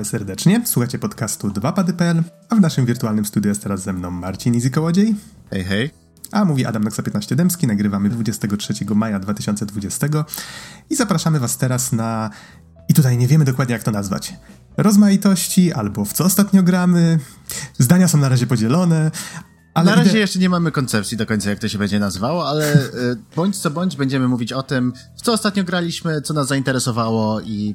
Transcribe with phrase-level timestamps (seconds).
[0.00, 4.54] Witamy serdecznie, słuchacie podcastu 2pady.pl, a w naszym wirtualnym studiu jest teraz ze mną Marcin
[4.54, 5.14] Izy Kołodziej.
[5.50, 5.90] Hej, hej.
[6.32, 10.06] A mówi Adam Noxa 15 Dębski, nagrywamy 23 maja 2020
[10.90, 12.30] i zapraszamy was teraz na...
[12.88, 14.34] I tutaj nie wiemy dokładnie jak to nazwać.
[14.76, 17.18] Rozmaitości, albo w co ostatnio gramy.
[17.78, 19.10] Zdania są na razie podzielone,
[19.84, 23.16] na razie jeszcze nie mamy koncepcji do końca, jak to się będzie nazywało, ale y,
[23.36, 27.74] bądź co bądź będziemy mówić o tym, w co ostatnio graliśmy, co nas zainteresowało i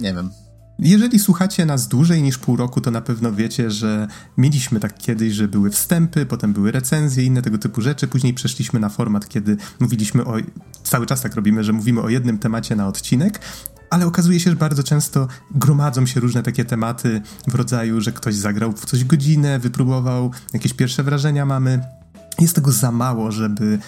[0.00, 0.30] nie wiem,
[0.78, 5.34] jeżeli słuchacie nas dłużej niż pół roku, to na pewno wiecie, że mieliśmy tak kiedyś,
[5.34, 8.06] że były wstępy, potem były recenzje, inne tego typu rzeczy.
[8.06, 10.34] Później przeszliśmy na format, kiedy mówiliśmy o.
[10.82, 13.40] Cały czas tak robimy, że mówimy o jednym temacie na odcinek,
[13.90, 18.34] ale okazuje się, że bardzo często gromadzą się różne takie tematy w rodzaju, że ktoś
[18.34, 21.80] zagrał w coś godzinę, wypróbował, jakieś pierwsze wrażenia mamy.
[22.38, 23.78] Jest tego za mało, żeby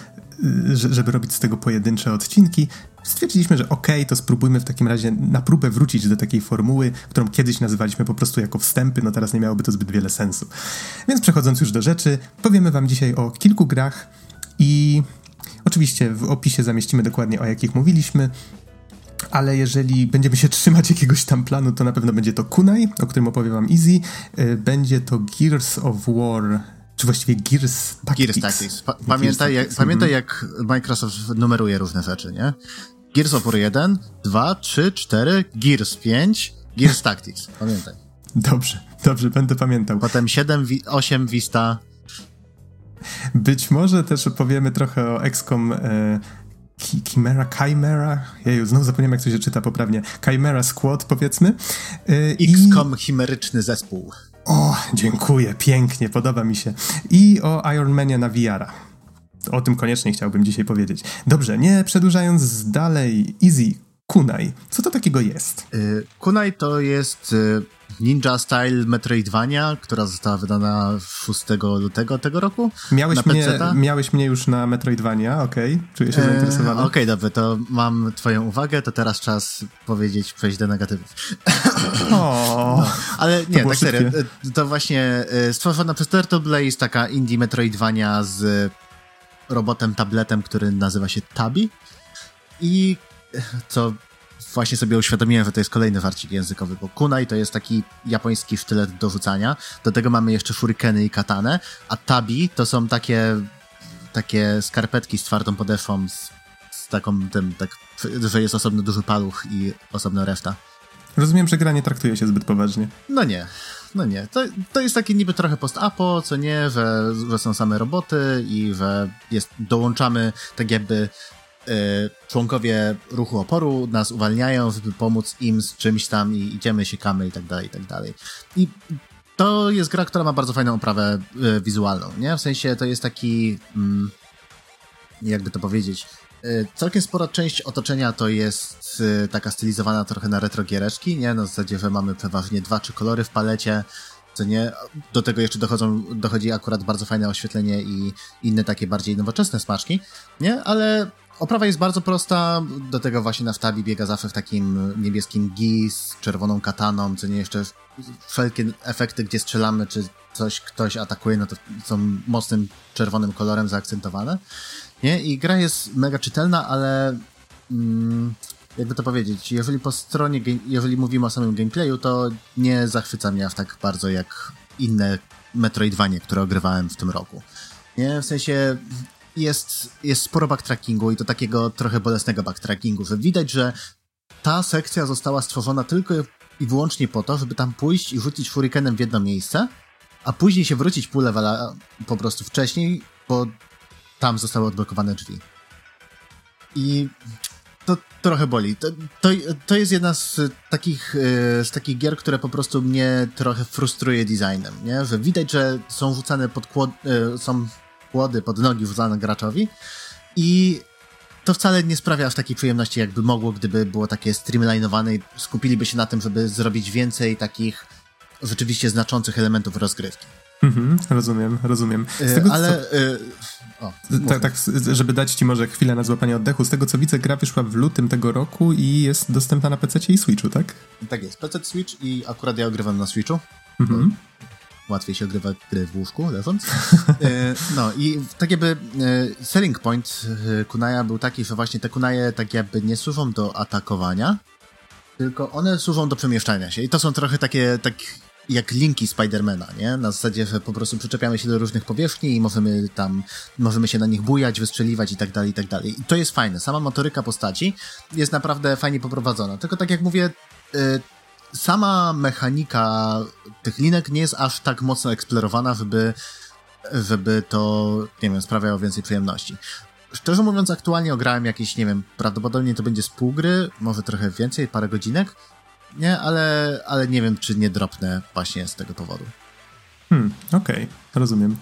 [0.75, 2.69] żeby robić z tego pojedyncze odcinki,
[3.03, 6.93] stwierdziliśmy, że okej, okay, to spróbujmy w takim razie na próbę wrócić do takiej formuły,
[7.11, 10.47] którą kiedyś nazywaliśmy po prostu jako wstępy, no teraz nie miałoby to zbyt wiele sensu.
[11.09, 14.11] Więc przechodząc już do rzeczy, powiemy wam dzisiaj o kilku grach
[14.59, 15.03] i
[15.65, 18.31] oczywiście w opisie zamieścimy dokładnie o jakich mówiliśmy,
[19.31, 23.07] ale jeżeli będziemy się trzymać jakiegoś tam planu, to na pewno będzie to Kunai, o
[23.07, 24.01] którym opowiem wam Easy,
[24.39, 26.61] y, będzie to Gears of War
[27.01, 28.27] czy właściwie Gears Tactics.
[28.27, 28.83] Gears Tactics.
[28.83, 32.53] Pa pamiętaj, jak, pamiętaj, jak Microsoft numeruje różne rzeczy, nie?
[33.15, 37.47] Gears of War 1, 2, 3, 4, Gears 5, Gears Tactics.
[37.59, 37.95] Pamiętaj.
[38.37, 39.99] Dobrze, dobrze, będę pamiętał.
[39.99, 41.79] Potem 7, 8 Vista.
[43.35, 46.21] Być może też opowiemy trochę o XCOM e,
[47.09, 51.55] Chimera, Chimera, jeju, znowu zapomniałem jak to się czyta poprawnie, Chimera Squad powiedzmy.
[52.09, 52.99] E, XCOM i...
[52.99, 54.13] chimeryczny zespół.
[54.45, 56.75] O, dziękuję, pięknie, podoba mi się.
[57.11, 58.73] I o Iron Manie na VR-a.
[59.51, 61.03] O tym koniecznie chciałbym dzisiaj powiedzieć.
[61.27, 63.75] Dobrze, nie przedłużając dalej, Easy,
[64.07, 64.53] Kunai.
[64.71, 65.67] Co to takiego jest?
[65.75, 67.63] Y, kunai to jest y,
[68.01, 71.45] Ninja Style Metroidvania, która została wydana 6
[71.81, 72.71] lutego tego roku.
[72.93, 75.89] Miałeś, mnie, miałeś mnie już na Metroidvania, okej, okay.
[75.95, 76.81] czuję się e, zainteresowany.
[76.81, 81.15] Okej, okay, dobrze, to mam twoją uwagę, to teraz czas powiedzieć, przejść do negatywów.
[82.11, 82.87] No,
[83.19, 85.03] ale nie, tak serio, e, to właśnie
[85.49, 88.73] e, stworzona przez Turtle Blaze, taka indie Metroidvania z
[89.49, 91.71] robotem, tabletem, który nazywa się Tabi
[92.61, 92.97] i
[93.69, 93.93] co
[94.55, 98.57] właśnie sobie uświadomiłem, że to jest kolejny warcik językowy, bo kunai to jest taki japoński
[98.57, 99.57] sztylet do rzucania.
[99.85, 103.37] Do tego mamy jeszcze shurikeny i katane, a tabi to są takie
[104.13, 106.31] takie skarpetki z twardą podeszwą, z,
[106.71, 107.71] z taką tym, tak,
[108.29, 110.55] że jest osobno duży paluch i osobno reszta.
[111.17, 112.89] Rozumiem, że gra nie traktuje się zbyt poważnie.
[113.09, 113.47] No nie.
[113.95, 117.79] No nie, to, to jest takie niby trochę post-apo, co nie, że, że są same
[117.79, 121.09] roboty i że jest, dołączamy tak jakby
[122.29, 127.33] członkowie ruchu oporu nas uwalniają, żeby pomóc im z czymś tam i idziemy, siekamy i
[127.33, 128.15] tak dalej, i tak dalej.
[128.57, 128.69] I
[129.37, 131.19] to jest gra, która ma bardzo fajną oprawę
[131.57, 132.37] y, wizualną, nie?
[132.37, 134.11] W sensie to jest taki, mm,
[135.23, 136.07] jakby to powiedzieć,
[136.45, 141.35] y, całkiem spora część otoczenia to jest taka stylizowana trochę na retro giereczki, nie?
[141.35, 143.85] Na zasadzie, że mamy przeważnie dwa, trzy kolory w palecie,
[144.35, 144.73] co nie?
[145.13, 150.01] Do tego jeszcze dochodzą, dochodzi akurat bardzo fajne oświetlenie i inne takie bardziej nowoczesne smaczki,
[150.41, 150.65] nie?
[150.65, 151.11] Ale
[151.41, 155.91] Oprawa jest bardzo prosta, do tego właśnie na wtabi biega zawsze w takim niebieskim gi
[155.91, 157.63] z czerwoną kataną, co nie jeszcze
[158.29, 164.39] wszelkie efekty, gdzie strzelamy, czy coś ktoś atakuje, no to są mocnym czerwonym kolorem zaakcentowane.
[165.03, 165.21] Nie?
[165.23, 167.19] I gra jest mega czytelna, ale
[167.71, 168.35] mm,
[168.79, 173.47] jakby to powiedzieć, jeżeli po stronie, jeżeli mówimy o samym gameplayu, to nie zachwyca mnie
[173.47, 175.19] aż tak bardzo jak inne
[175.55, 177.43] Metroidvanie, które ogrywałem w tym roku.
[177.99, 178.23] Nie?
[178.23, 178.77] W sensie
[179.37, 183.73] jest, jest sporo backtrackingu i to takiego trochę bolesnego backtrackingu, że widać, że
[184.43, 186.15] ta sekcja została stworzona tylko
[186.61, 189.69] i wyłącznie po to, żeby tam pójść i rzucić furikenem w jedno miejsce,
[190.25, 191.75] a później się wrócić pół levela
[192.07, 193.47] po prostu wcześniej, bo
[194.19, 195.39] tam zostały odblokowane drzwi.
[196.75, 197.09] I
[197.97, 198.77] to trochę boli.
[198.77, 198.89] To,
[199.21, 199.29] to,
[199.67, 200.41] to jest jedna z
[200.71, 201.17] takich,
[201.61, 205.05] e, z takich gier, które po prostu mnie trochę frustruje designem, nie?
[205.05, 206.91] Że widać, że są rzucane pod kłod,
[207.35, 207.69] e, są
[208.13, 209.69] kłody pod nogi wrzucane graczowi
[210.37, 210.81] i
[211.45, 215.87] to wcale nie sprawia aż takiej przyjemności, jakby mogło, gdyby było takie streamlinowane i skupiliby
[215.87, 217.87] się na tym, żeby zrobić więcej takich
[218.43, 220.27] rzeczywiście znaczących elementów rozgrywki.
[220.63, 222.07] Mhm, rozumiem, rozumiem.
[222.21, 222.85] Z tego, Ale...
[222.91, 222.97] Co...
[223.81, 223.93] O,
[224.29, 224.55] tak, tak,
[224.93, 226.65] żeby dać ci może chwilę na złapanie oddechu.
[226.65, 229.99] Z tego co widzę, gra wyszła w lutym tego roku i jest dostępna na PC
[230.09, 230.75] i Switchu, tak?
[231.09, 233.39] Tak jest, PC, Switch i akurat ja ogrywam na Switchu.
[233.81, 234.17] Mhm
[234.91, 236.67] łatwiej się ogrywa gry w łóżku, leżąc.
[237.23, 238.77] E, no i tak jakby
[239.41, 240.27] e, selling point
[240.61, 244.39] e, kunaja był taki, że właśnie te kunaje tak jakby nie służą do atakowania,
[245.19, 247.95] Tylko one służą do przemieszczania się i to są trochę takie, tak
[248.49, 249.97] jak linki Spidermana, nie?
[249.97, 253.23] Na zasadzie, że po prostu przyczepiamy się do różnych powierzchni i możemy tam,
[253.59, 256.01] możemy się na nich bujać, wystrzeliwać i tak dalej, i tak dalej.
[256.01, 256.61] I to jest fajne.
[256.61, 257.77] Sama motoryka postaci
[258.13, 259.59] jest naprawdę fajnie poprowadzona.
[259.59, 260.31] Tylko tak jak mówię,
[260.75, 261.01] y,
[261.55, 263.17] sama mechanika
[263.63, 266.15] tych linek nie jest aż tak mocno eksplorowana, żeby,
[266.93, 269.57] żeby to, nie wiem, sprawiało więcej przyjemności.
[270.13, 274.31] Szczerze mówiąc, aktualnie ograłem jakieś, nie wiem, prawdopodobnie to będzie z pół gry, może trochę
[274.31, 275.37] więcej, parę godzinek,
[275.97, 279.25] nie, ale, ale nie wiem, czy nie dropnę właśnie z tego powodu.
[280.09, 281.57] Hmm, okej, okay, rozumiem.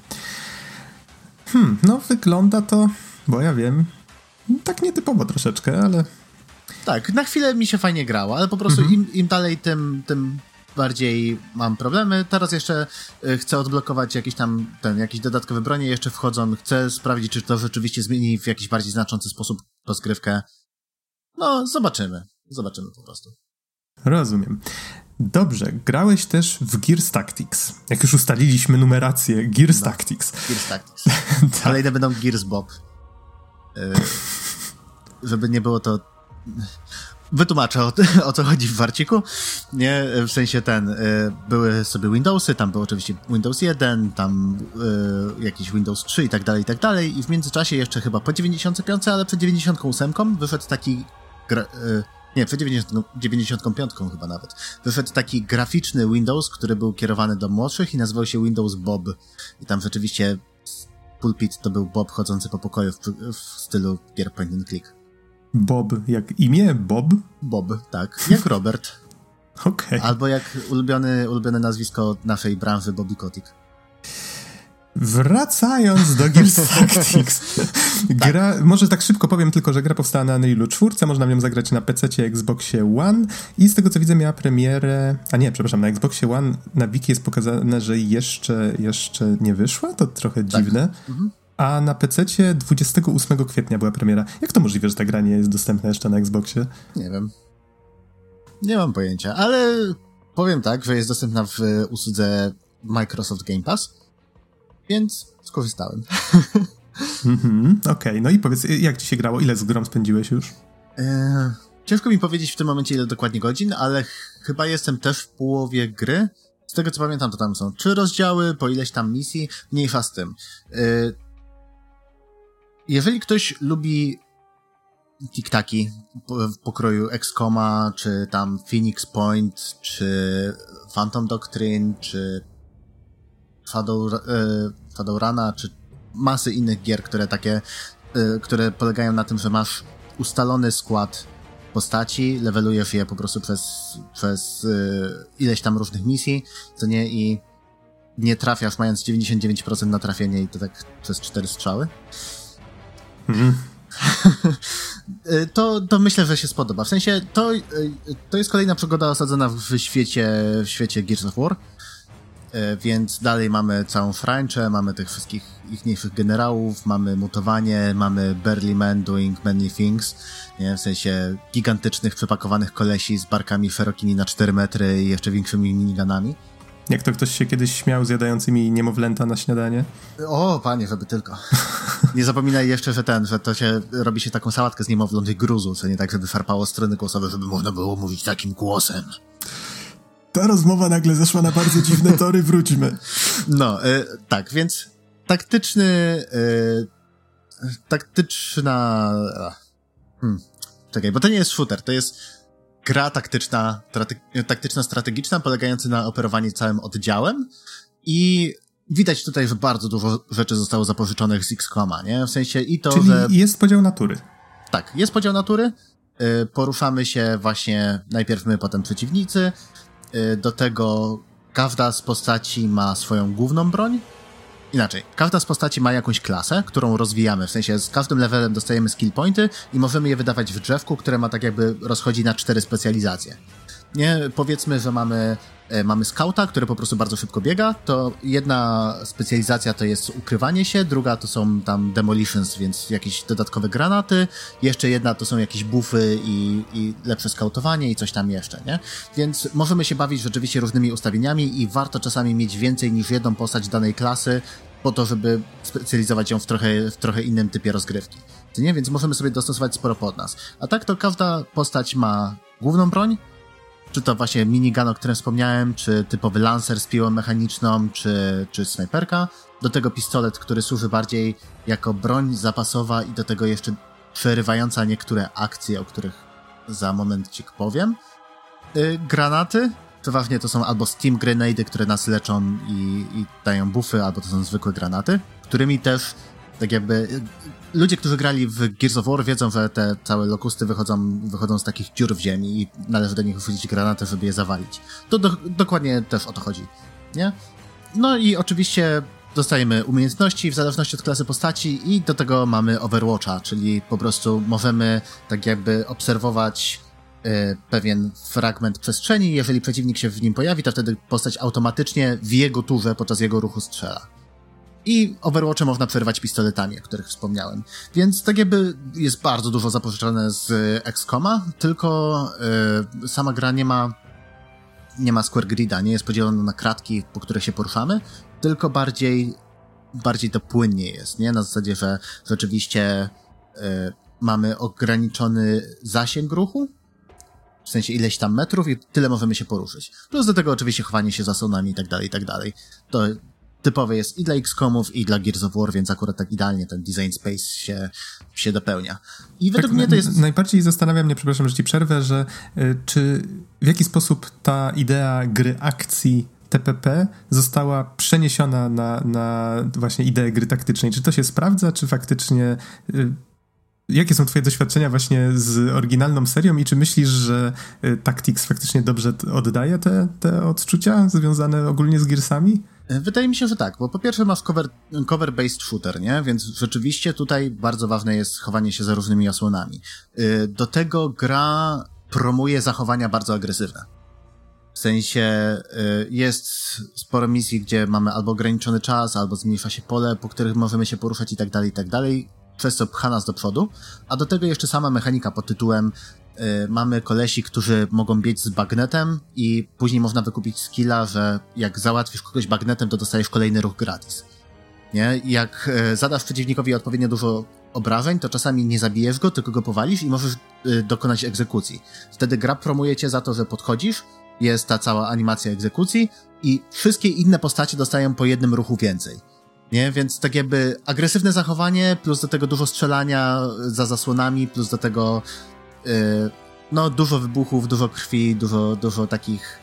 [1.47, 2.89] Hmm, no wygląda to,
[3.29, 3.85] bo ja wiem,
[4.65, 6.05] tak nietypowo troszeczkę, ale...
[6.85, 9.01] Tak, na chwilę mi się fajnie grało, ale po prostu mhm.
[9.01, 10.39] im, im dalej, tym, tym
[10.77, 12.25] bardziej mam problemy.
[12.29, 12.87] Teraz jeszcze
[13.25, 16.57] y, chcę odblokować jakieś tam, ten, jakieś dodatkowe bronie jeszcze wchodzą.
[16.57, 20.43] Chcę sprawdzić, czy to rzeczywiście zmieni w jakiś bardziej znaczący sposób rozgrywkę.
[21.39, 22.23] No, zobaczymy.
[22.51, 23.31] Zobaczymy po prostu.
[24.05, 24.61] Rozumiem.
[25.21, 27.75] Dobrze, grałeś też w Gears Tactics.
[27.91, 30.33] Jak już ustaliliśmy numerację, Gears no, Tactics.
[30.49, 31.05] Gears Tactics.
[31.05, 31.63] tak.
[31.65, 32.73] Kolejne będą Gears Bob.
[33.77, 33.93] Yy,
[35.23, 36.01] żeby nie było to...
[37.33, 37.93] Wytłumaczę o,
[38.25, 39.23] o, co chodzi w Warciku.
[39.73, 44.59] Nie, w sensie ten, y, były sobie Windowsy, tam był oczywiście Windows 1, tam
[45.41, 47.19] y, jakiś Windows 3 i tak dalej, i tak dalej.
[47.19, 51.05] I w międzyczasie jeszcze chyba po 95, ale przed 98 wyszedł taki
[51.49, 52.05] gra, y,
[52.39, 54.55] nie, przed 90, 95 chyba nawet,
[54.85, 59.09] wyszedł taki graficzny Windows, który był kierowany do młodszych i nazywał się Windows Bob.
[59.61, 60.39] I tam rzeczywiście
[61.21, 62.99] pulpit to był Bob chodzący po pokoju w,
[63.33, 64.95] w stylu gier point and click.
[65.55, 66.75] Bob, jak imię?
[66.75, 67.07] Bob?
[67.43, 68.27] Bob, tak.
[68.31, 68.93] Jak Robert.
[69.61, 69.71] Okej.
[69.73, 70.03] Okay.
[70.03, 73.55] Albo jak ulubiony, ulubione nazwisko naszej branży Bobby Kotick.
[75.01, 77.61] Wracając do Gears Tactics.
[78.11, 78.65] gra, tak.
[78.65, 81.73] Może tak szybko powiem tylko, że gra powstała na Unrealu 4, można w nią zagrać
[81.73, 83.27] na PC, Xboxie One
[83.59, 87.13] i z tego co widzę miała premierę, a nie, przepraszam, na Xboxie One na wiki
[87.13, 90.65] jest pokazane, że jeszcze, jeszcze nie wyszła, to trochę tak.
[90.65, 90.89] dziwne.
[91.09, 91.31] Mhm.
[91.57, 92.25] A na PC
[92.55, 94.25] 28 kwietnia była premiera.
[94.41, 96.67] Jak to możliwe, że ta gra nie jest dostępna jeszcze na Xboxie?
[96.97, 97.31] Nie wiem.
[98.63, 99.75] Nie mam pojęcia, ale
[100.35, 101.59] powiem tak, że jest dostępna w
[101.91, 102.53] usłudze
[102.85, 104.08] Microsoft Game Pass
[104.89, 106.03] więc skorzystałem.
[107.27, 108.21] Mhm, Okej, okay.
[108.21, 109.41] no i powiedz, jak ci się grało?
[109.41, 110.55] Ile z grą spędziłeś już?
[110.99, 111.51] Eee,
[111.85, 115.29] ciężko mi powiedzieć w tym momencie, ile dokładnie godzin, ale ch chyba jestem też w
[115.29, 116.29] połowie gry.
[116.67, 120.13] Z tego co pamiętam, to tam są trzy rozdziały, po ileś tam misji, mniejsza z
[120.13, 120.35] tym.
[120.73, 121.13] Eee,
[122.89, 124.19] jeżeli ktoś lubi
[125.33, 125.91] tiktaki
[126.29, 130.57] w pokroju XCOMa, czy tam Phoenix Point, czy
[130.95, 132.45] Phantom Doctrine, czy
[133.69, 134.19] Shadow, e,
[134.95, 135.71] Shadowruna, czy
[136.15, 137.61] masy innych gier, które takie,
[138.15, 139.85] e, które polegają na tym, że masz
[140.19, 141.27] ustalony skład
[141.73, 143.63] postaci, levelujesz je po prostu przez,
[144.15, 146.45] przez e, ileś tam różnych misji,
[146.77, 147.41] co nie, i
[148.19, 151.89] nie trafiasz mając 99% na trafienie i to tak przez cztery strzały.
[153.29, 153.55] Mm.
[155.55, 156.85] to, to myślę, że się spodoba.
[156.85, 157.51] W sensie, to,
[158.31, 160.29] to jest kolejna przygoda osadzona w świecie,
[160.65, 161.57] w świecie Gears of War.
[162.53, 168.75] E, więc dalej mamy całą franczę, mamy tych wszystkich ichniejszych generałów, mamy mutowanie, mamy Burly
[168.75, 170.15] Man doing many things,
[170.61, 170.77] nie?
[170.77, 176.35] w sensie gigantycznych, przepakowanych kolesi z barkami szerokimi na 4 metry i jeszcze większymi miniganami.
[176.89, 179.85] Jak to ktoś się kiedyś śmiał zjadającymi niemowlęta na śniadanie?
[180.27, 181.37] O, panie, żeby tylko.
[182.15, 185.37] Nie zapominaj jeszcze, że ten, że to się robi się taką sałatkę z niemowląt i
[185.37, 189.05] gruzu, co nie tak, żeby farpało strony głosowe, żeby można było mówić takim głosem.
[190.39, 192.97] Ta rozmowa nagle zeszła na bardzo dziwne tory, wróćmy.
[193.49, 194.91] No, y, tak, więc
[195.27, 195.85] taktyczny,
[196.33, 196.87] y,
[197.89, 199.13] taktyczna,
[200.21, 200.41] hmm,
[200.91, 202.21] czekaj, bo to nie jest shooter, to jest
[202.87, 203.81] gra taktyczna,
[204.47, 207.49] taktyczna, strategiczna, polegająca na operowaniu całym oddziałem
[208.07, 208.55] i
[208.91, 212.27] widać tutaj, że bardzo dużo rzeczy zostało zapożyczonych z XCOMa, nie?
[212.27, 213.27] W sensie i to, Czyli że...
[213.31, 214.19] jest podział natury.
[214.71, 215.73] Tak, jest podział natury,
[216.21, 219.53] y, poruszamy się właśnie najpierw my, potem przeciwnicy,
[220.37, 221.19] do tego
[221.53, 224.01] każda z postaci ma swoją główną broń.
[224.73, 227.47] Inaczej, każda z postaci ma jakąś klasę, którą rozwijamy.
[227.47, 231.19] W sensie z każdym levelem dostajemy skill pointy i możemy je wydawać w drzewku, które
[231.19, 233.37] ma tak jakby rozchodzi na cztery specjalizacje.
[233.95, 235.37] Nie, powiedzmy, że mamy
[235.69, 240.65] E, mamy skauta, który po prostu bardzo szybko biega, to jedna specjalizacja to jest ukrywanie
[240.65, 244.27] się, druga to są tam demolitions, więc jakieś dodatkowe granaty,
[244.63, 248.79] jeszcze jedna to są jakieś buffy i, i lepsze skautowanie i coś tam jeszcze, nie?
[249.17, 253.69] Więc możemy się bawić rzeczywiście różnymi ustawieniami i warto czasami mieć więcej niż jedną postać
[253.69, 254.43] danej klasy,
[254.83, 258.19] po to, żeby specjalizować ją w trochę, w trochę innym typie rozgrywki.
[258.59, 258.75] Nie?
[258.75, 260.37] Więc możemy sobie dostosować sporo pod nas.
[260.61, 263.19] A tak to każda postać ma główną broń,
[263.93, 268.65] czy to właśnie minigun, o którym wspomniałem, czy typowy lancer z piłą mechaniczną, czy, czy
[268.65, 269.29] snajperka.
[269.63, 273.75] Do tego pistolet, który służy bardziej jako broń zapasowa i do tego jeszcze
[274.15, 276.13] przerywająca niektóre akcje, o których
[276.69, 277.97] za momencik powiem.
[278.75, 279.71] Yy, granaty.
[280.03, 284.29] Przeważnie to są albo Steam Grenady, które nas leczą i, i dają buffy, albo to
[284.29, 286.15] są zwykłe granaty, którymi też
[286.61, 287.21] tak jakby
[287.75, 291.65] ludzie, którzy grali w Gears of War wiedzą, że te całe lokusty wychodzą, wychodzą z
[291.65, 294.81] takich dziur w ziemi i należy do nich wrzucić granatę, żeby je zawalić.
[295.11, 296.67] To do, dokładnie też o to chodzi,
[297.15, 297.33] nie?
[297.95, 299.03] No i oczywiście
[299.35, 304.43] dostajemy umiejętności w zależności od klasy postaci i do tego mamy Overwatcha, czyli po prostu
[304.47, 306.81] możemy tak jakby obserwować
[307.27, 309.33] y, pewien fragment przestrzeni.
[309.33, 313.41] Jeżeli przeciwnik się w nim pojawi, to wtedy postać automatycznie w jego turze podczas jego
[313.41, 314.18] ruchu strzela.
[314.87, 317.63] I Overwatche można przerywać pistoletami, o których wspomniałem.
[317.95, 320.53] Więc tak jakby jest bardzo dużo zapożyczone z
[320.85, 322.31] XCOMa, tylko
[323.01, 323.95] yy, sama gra nie ma
[324.99, 328.01] nie ma square grida, nie jest podzielona na kratki, po których się poruszamy,
[328.41, 329.35] tylko bardziej
[329.95, 331.33] bardziej to płynnie jest, nie?
[331.33, 333.09] Na zasadzie, że rzeczywiście
[333.57, 333.63] yy,
[334.21, 336.69] mamy ograniczony zasięg ruchu,
[337.65, 339.93] w sensie ileś tam metrów i tyle możemy się poruszyć.
[340.11, 342.53] Plus do tego oczywiście chowanie się zasłonami i tak dalej, i tak dalej.
[342.91, 343.03] To
[343.63, 346.83] typowy jest i dla XCOMów, i dla Gears of War, więc akurat tak idealnie ten
[346.83, 347.91] design space się,
[348.35, 348.99] się dopełnia.
[349.41, 350.17] I według tak, mnie to jest...
[350.17, 352.27] Najbardziej zastanawia mnie, przepraszam, że ci przerwę, że
[352.59, 353.23] y, czy
[353.63, 360.47] w jaki sposób ta idea gry akcji TPP została przeniesiona na, na właśnie ideę gry
[360.47, 360.93] taktycznej.
[360.93, 362.57] Czy to się sprawdza, czy faktycznie...
[362.95, 363.13] Y,
[363.89, 367.53] jakie są twoje doświadczenia właśnie z oryginalną serią i czy myślisz, że
[367.85, 372.63] y, Tactics faktycznie dobrze oddaje te, te odczucia związane ogólnie z Gearsami?
[372.89, 376.23] Wydaje mi się, że tak, bo po pierwsze masz cover, cover-based shooter, nie?
[376.23, 379.81] Więc rzeczywiście tutaj bardzo ważne jest chowanie się za różnymi osłonami.
[380.19, 383.85] Y, do tego gra promuje zachowania bardzo agresywne.
[384.75, 385.57] W sensie
[386.03, 386.47] y, jest
[386.95, 390.97] sporo misji, gdzie mamy albo ograniczony czas, albo zmniejsza się pole, po których możemy się
[390.97, 393.69] poruszać i tak dalej, i tak dalej, przez co pcha nas do przodu,
[394.09, 395.93] a do tego jeszcze sama mechanika pod tytułem
[396.69, 402.23] mamy kolesi, którzy mogą biec z bagnetem i później można wykupić skilla, że jak załatwisz
[402.23, 404.25] kogoś bagnetem, to dostajesz kolejny ruch gratis.
[404.95, 405.21] Nie?
[405.25, 410.03] Jak y, zadasz przeciwnikowi odpowiednio dużo obrażeń, to czasami nie zabijesz go, tylko go powalisz
[410.03, 410.35] i możesz
[410.67, 411.83] y, dokonać egzekucji.
[412.13, 414.05] Wtedy gra promuje cię za to, że podchodzisz,
[414.41, 416.11] jest ta cała animacja egzekucji
[416.43, 419.17] i wszystkie inne postacie dostają po jednym ruchu więcej.
[419.73, 419.93] Nie?
[419.93, 425.23] Więc tak jakby agresywne zachowanie, plus do tego dużo strzelania za zasłonami, plus do tego
[425.23, 425.58] Y,
[426.73, 429.59] no, dużo wybuchów, dużo krwi, dużo, dużo takich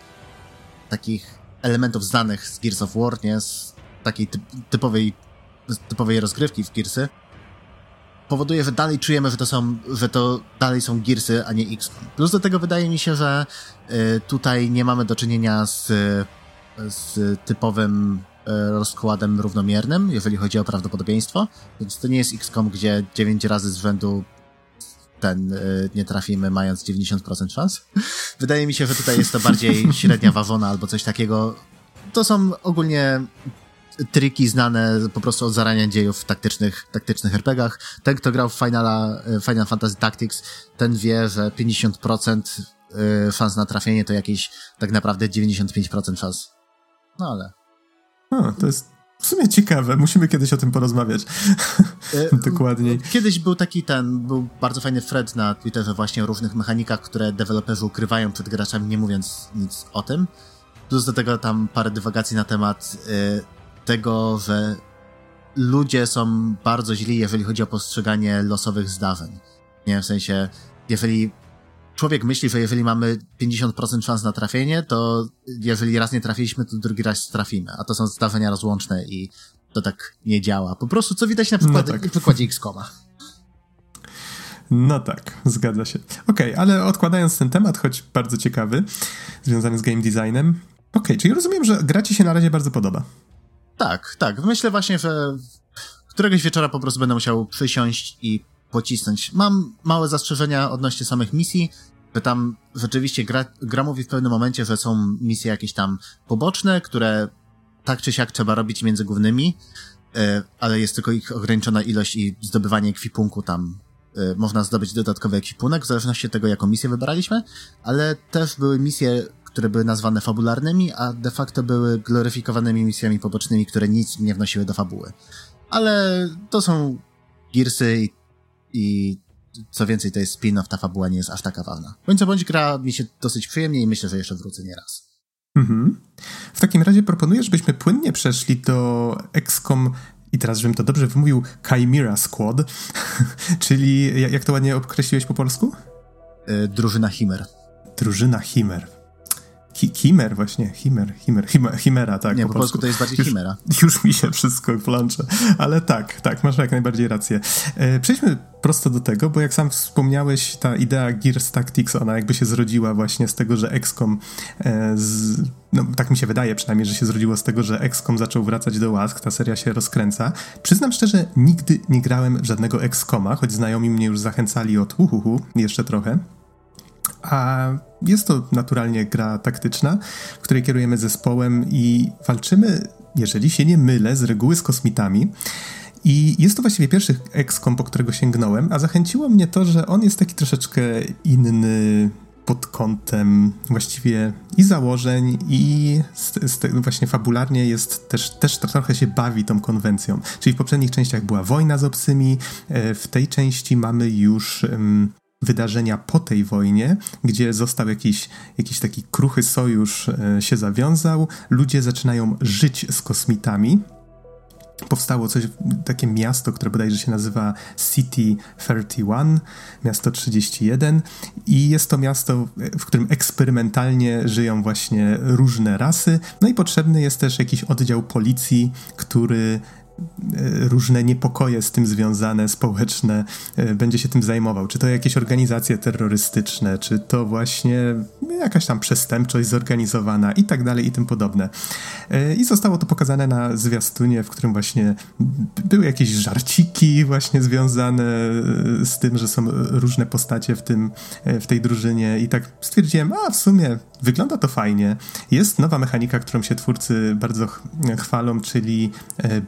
[0.90, 3.42] takich elementów znanych z Gears of War, nie?
[3.42, 4.28] Z takiej
[4.70, 5.14] typowej,
[5.90, 7.10] typowej rozgrywki w Gearsy
[8.30, 11.92] powoduje, że dalej czujemy, że to są, że to dalej są Gearsy, a nie X.
[12.16, 13.46] Plus do tego wydaje mi się, że
[13.92, 15.88] y, tutaj nie mamy do czynienia z,
[16.78, 21.48] z typowym y, rozkładem równomiernym, jeżeli chodzi o prawdopodobieństwo,
[21.80, 24.24] więc to nie jest XCOM, gdzie 9 razy z rzędu
[25.20, 27.82] ten y, nie trafimy mając 90% szans.
[28.40, 31.56] Wydaje mi się, że tutaj jest to bardziej średnia wawona albo coś takiego.
[32.14, 33.22] To są ogólnie
[34.12, 37.80] triki znane po prostu od zarania dziejów w taktycznych, taktycznych RPGach.
[38.04, 40.44] Ten, kto grał w Finala, y, Final Fantasy Tactics,
[40.78, 42.62] ten wie, że 50%
[43.28, 46.50] y, szans na trafienie to jakieś tak naprawdę 95% szans.
[47.20, 47.52] No ale...
[48.32, 51.26] O, to jest w sumie ciekawe, musimy kiedyś o tym porozmawiać.
[52.14, 53.00] E, Dokładniej.
[53.00, 57.32] Kiedyś był taki ten, był bardzo fajny thread na Twitterze właśnie o różnych mechanikach, które
[57.32, 60.28] deweloperzy ukrywają przed graczami, nie mówiąc nic o tym.
[60.90, 64.76] Plus do tego tam parę dywagacji na temat y, tego, że
[65.56, 69.40] ludzie są bardzo źli, jeżeli chodzi o postrzeganie losowych zdarzeń.
[69.88, 70.50] Nie, w sensie,
[70.90, 71.32] jeżeli
[71.96, 76.78] człowiek myśli, że jeżeli mamy 50% szans na trafienie, to jeżeli raz nie trafiliśmy, to
[76.78, 77.72] drugi raz trafimy.
[77.78, 79.30] A to są zdarzenia rozłączne i
[79.74, 80.76] to tak nie działa.
[80.76, 82.12] Po prostu, co widać na przykład, no tak.
[82.12, 82.90] przykładzie X-Koma.
[84.72, 86.00] No tak, zgadza się.
[86.28, 88.84] Okej, okay, ale odkładając ten temat, choć bardzo ciekawy,
[89.44, 90.50] związany z game designem.
[90.50, 93.04] Okej, okay, czyli rozumiem, że gra ci się na razie bardzo podoba.
[93.78, 94.46] Tak, tak.
[94.46, 95.38] Myślę właśnie, że
[96.10, 99.34] któregoś wieczora po prostu będę musiał przysiąść i pocisnąć.
[99.34, 101.72] Mam małe zastrzeżenia odnośnie samych misji,
[102.16, 106.82] że tam rzeczywiście gra, gra mówi w pewnym momencie, że są misje jakieś tam poboczne,
[106.82, 107.28] które
[107.84, 109.58] tak czy siak trzeba robić między głównymi,
[110.16, 113.80] e, ale jest tylko ich ograniczona ilość i zdobywanie ekwipunku tam
[114.16, 117.44] e, można zdobyć dodatkowy ekwipunek, w zależności od tego, jaką misję wybraliśmy,
[117.84, 123.66] ale też były misje, które były nazwane fabularnymi, a de facto były gloryfikowanymi misjami pobocznymi,
[123.66, 125.12] które nic nie wnosiły do fabuły.
[125.70, 126.98] Ale to są
[127.54, 128.25] Gearsy i
[128.76, 129.18] i
[129.72, 131.96] co więcej, to jest spin-off, ta fabuła nie jest aż taka ważna.
[132.08, 135.10] Bądź co bądź gra mi się dosyć przyjemnie i myślę, że jeszcze wrócę nieraz.
[135.56, 136.02] Mhm.
[136.54, 139.94] W takim razie proponuję, żebyśmy płynnie przeszli do XCOM
[140.32, 142.72] i teraz, żebym to dobrze wymówił, Chimera Squad,
[143.66, 145.72] czyli jak to ładnie określiłeś po polsku?
[146.48, 147.46] Yy, drużyna Chimer.
[147.98, 148.95] Drużyna Chimer.
[149.76, 152.38] Chimer właśnie, Chimer, Chimer, Chimera, tak.
[152.38, 153.58] Nie, po, po polsku to jest bardziej już, Chimera.
[153.82, 155.24] Już mi się wszystko plącze,
[155.58, 157.40] ale tak, tak, masz jak najbardziej rację.
[157.76, 162.34] E, przejdźmy prosto do tego, bo jak sam wspomniałeś, ta idea Gears Tactics, ona jakby
[162.34, 164.20] się zrodziła właśnie z tego, że XCOM,
[164.60, 165.42] e, z,
[165.74, 168.80] no tak mi się wydaje przynajmniej, że się zrodziło z tego, że XCOM zaczął wracać
[168.80, 170.32] do łask, ta seria się rozkręca.
[170.64, 175.42] Przyznam szczerze, nigdy nie grałem w żadnego XCOMa, choć znajomi mnie już zachęcali od uhuhu,
[175.56, 176.20] jeszcze trochę.
[177.26, 177.70] A
[178.02, 179.98] jest to naturalnie gra taktyczna,
[180.40, 185.32] w której kierujemy zespołem i walczymy, jeżeli się nie mylę, z reguły z kosmitami.
[186.04, 190.04] I jest to właściwie pierwszy XCOM, po którego sięgnąłem, a zachęciło mnie to, że on
[190.04, 190.82] jest taki troszeczkę
[191.24, 192.10] inny
[192.46, 199.08] pod kątem właściwie i założeń, i z, z właśnie fabularnie jest też, też trochę się
[199.08, 200.20] bawi tą konwencją.
[200.40, 202.38] Czyli w poprzednich częściach była wojna z obcymi,
[202.70, 204.66] e, w tej części mamy już
[205.42, 211.82] wydarzenia po tej wojnie, gdzie został jakiś, jakiś taki kruchy sojusz e, się zawiązał, ludzie
[211.82, 213.80] zaczynają żyć z kosmitami.
[214.90, 215.48] Powstało coś,
[215.86, 217.54] takie miasto, które bodajże się nazywa
[217.94, 219.40] City 31,
[219.86, 221.02] miasto 31
[221.48, 222.48] i jest to miasto,
[222.80, 228.72] w którym eksperymentalnie żyją właśnie różne rasy, no i potrzebny jest też jakiś oddział policji,
[228.96, 229.60] który
[230.60, 233.26] różne niepokoje z tym związane, społeczne,
[233.56, 234.68] e, będzie się tym zajmował.
[234.68, 237.96] Czy to jakieś organizacje terrorystyczne, czy to właśnie
[238.38, 241.50] jakaś tam przestępczość zorganizowana i tak dalej i tym podobne.
[242.10, 244.96] E, I zostało to pokazane na zwiastunie, w którym właśnie
[245.66, 248.04] były jakieś żarciki właśnie związane
[248.84, 250.92] z tym, że są różne postacie w, tym,
[251.26, 254.96] w tej drużynie i tak stwierdziłem, a w sumie wygląda to fajnie.
[255.32, 257.48] Jest nowa mechanika, którą się twórcy bardzo
[257.98, 258.92] chwalą, czyli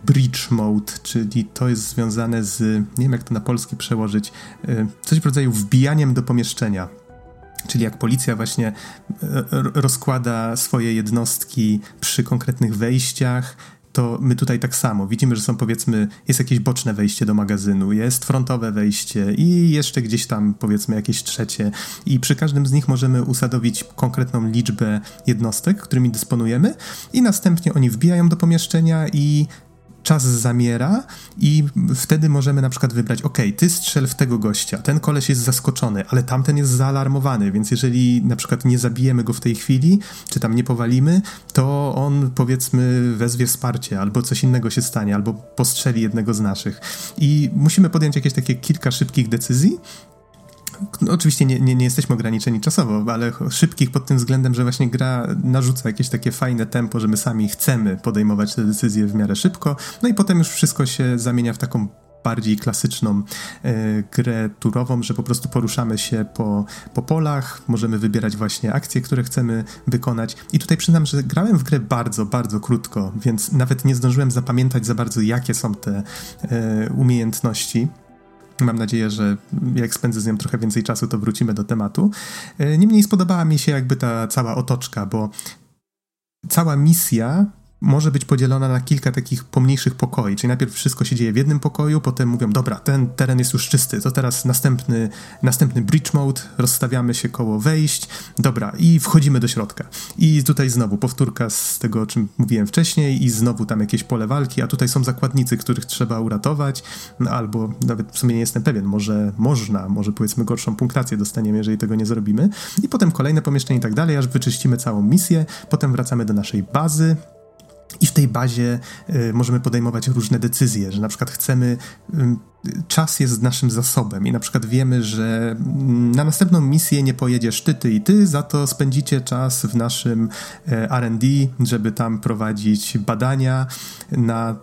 [0.05, 2.61] bridge Mode, czyli to jest związane z,
[2.97, 4.31] nie wiem jak to na polski przełożyć,
[4.67, 6.87] e, coś w rodzaju wbijaniem do pomieszczenia.
[7.67, 8.73] Czyli jak policja właśnie e,
[9.73, 13.57] rozkłada swoje jednostki przy konkretnych wejściach,
[13.97, 15.07] to my tutaj tak samo.
[15.07, 20.01] Widzimy, że są powiedzmy, jest jakieś boczne wejście do magazynu, jest frontowe wejście i jeszcze
[20.01, 21.71] gdzieś tam powiedzmy jakieś trzecie.
[22.05, 26.75] I przy każdym z nich możemy usadowić konkretną liczbę jednostek, którymi dysponujemy
[27.13, 29.47] i następnie oni wbijają do pomieszczenia i
[30.07, 31.03] czas zamiera
[31.37, 31.63] i
[31.95, 36.03] wtedy możemy na przykład wybrać, ok, ty strzel w tego gościa, ten koleś jest zaskoczony,
[36.09, 40.39] ale tamten jest zaalarmowany, więc jeżeli na przykład nie zabijemy go w tej chwili, czy
[40.39, 41.21] tam nie powalimy,
[41.53, 46.81] to on powiedzmy wezwie wsparcie, albo coś innego się stanie, albo postrzeli jednego z naszych.
[47.17, 49.79] I musimy podjąć jakieś takie kilka szybkich decyzji,
[51.09, 55.27] oczywiście nie, nie, nie, jesteśmy ograniczeni czasowo, ale szybkich pod tym względem, że właśnie gra
[55.43, 59.75] narzuca jakieś takie fajne tempo, że my sami chcemy podejmować te decyzje w miarę szybko,
[60.03, 61.87] no i potem już wszystko się zamienia w taką
[62.23, 63.23] bardziej klasyczną
[63.63, 69.01] e, grę turową, że po prostu poruszamy się po, po polach, możemy wybierać właśnie akcje,
[69.01, 70.35] które chcemy wykonać.
[70.53, 74.85] I tutaj przyznam, że grałem w grę bardzo, bardzo krótko, więc nawet nie zdążyłem zapamiętać
[74.85, 76.03] za bardzo, jakie są te
[76.41, 77.87] e, umiejętności.
[78.61, 79.37] Mam nadzieję, że
[79.75, 82.11] jak spędzę z nią trochę więcej czasu, to wrócimy do tematu.
[82.57, 85.29] E, niemniej spodobała mi się jakby ta cała otoczka, bo
[86.49, 87.45] cała misja
[87.81, 90.35] może być podzielona na kilka takich pomniejszych pokoi.
[90.35, 93.69] Czyli najpierw wszystko się dzieje w jednym pokoju, potem mówią, dobra, ten teren jest już
[93.69, 95.09] czysty, to teraz następny,
[95.43, 98.07] następny bridge mode, rozstawiamy się koło wejść,
[98.39, 99.85] dobra, i wchodzimy do środka.
[100.17, 104.27] I tutaj znowu powtórka z tego, o czym mówiłem wcześniej, i znowu tam jakieś pole
[104.27, 106.83] walki, a tutaj są zakładnicy, których trzeba uratować,
[107.19, 111.57] no, albo nawet w sumie nie jestem pewien, może można, może powiedzmy gorszą punktację dostaniemy,
[111.57, 112.49] jeżeli tego nie zrobimy.
[112.83, 116.63] I potem kolejne pomieszczenie i tak dalej, aż wyczyścimy całą misję, potem wracamy do naszej
[116.63, 117.15] bazy,
[118.01, 121.77] i w tej bazie y, możemy podejmować różne decyzje, że na przykład chcemy,
[122.13, 122.17] y,
[122.87, 127.61] czas jest naszym zasobem i na przykład wiemy, że mm, na następną misję nie pojedziesz
[127.61, 130.29] ty, ty i ty, za to spędzicie czas w naszym
[130.67, 131.27] y, R&D,
[131.59, 133.67] żeby tam prowadzić badania
[134.11, 134.55] na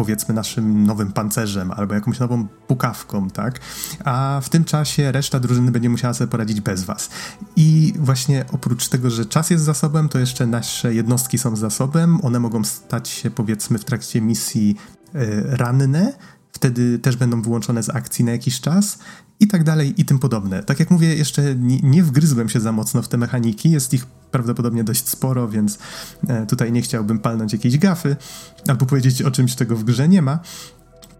[0.00, 3.60] powiedzmy naszym nowym pancerzem albo jakąś nową pukawką, tak?
[4.04, 7.10] A w tym czasie reszta drużyny będzie musiała sobie poradzić bez was.
[7.56, 12.18] I właśnie oprócz tego, że czas jest zasobem, to jeszcze nasze jednostki są zasobem.
[12.22, 14.76] One mogą stać się powiedzmy w trakcie misji
[15.14, 16.12] y, ranne,
[16.60, 18.98] wtedy też będą wyłączone z akcji na jakiś czas
[19.40, 20.62] i tak dalej i tym podobne.
[20.62, 24.84] Tak jak mówię, jeszcze nie, wgryzłem się za mocno w te mechaniki, jest ich prawdopodobnie
[24.84, 25.78] dość sporo, więc
[26.28, 28.16] e, tutaj nie chciałbym palnąć jakiejś gafy
[28.68, 30.38] albo powiedzieć o czymś, czego w grze nie ma,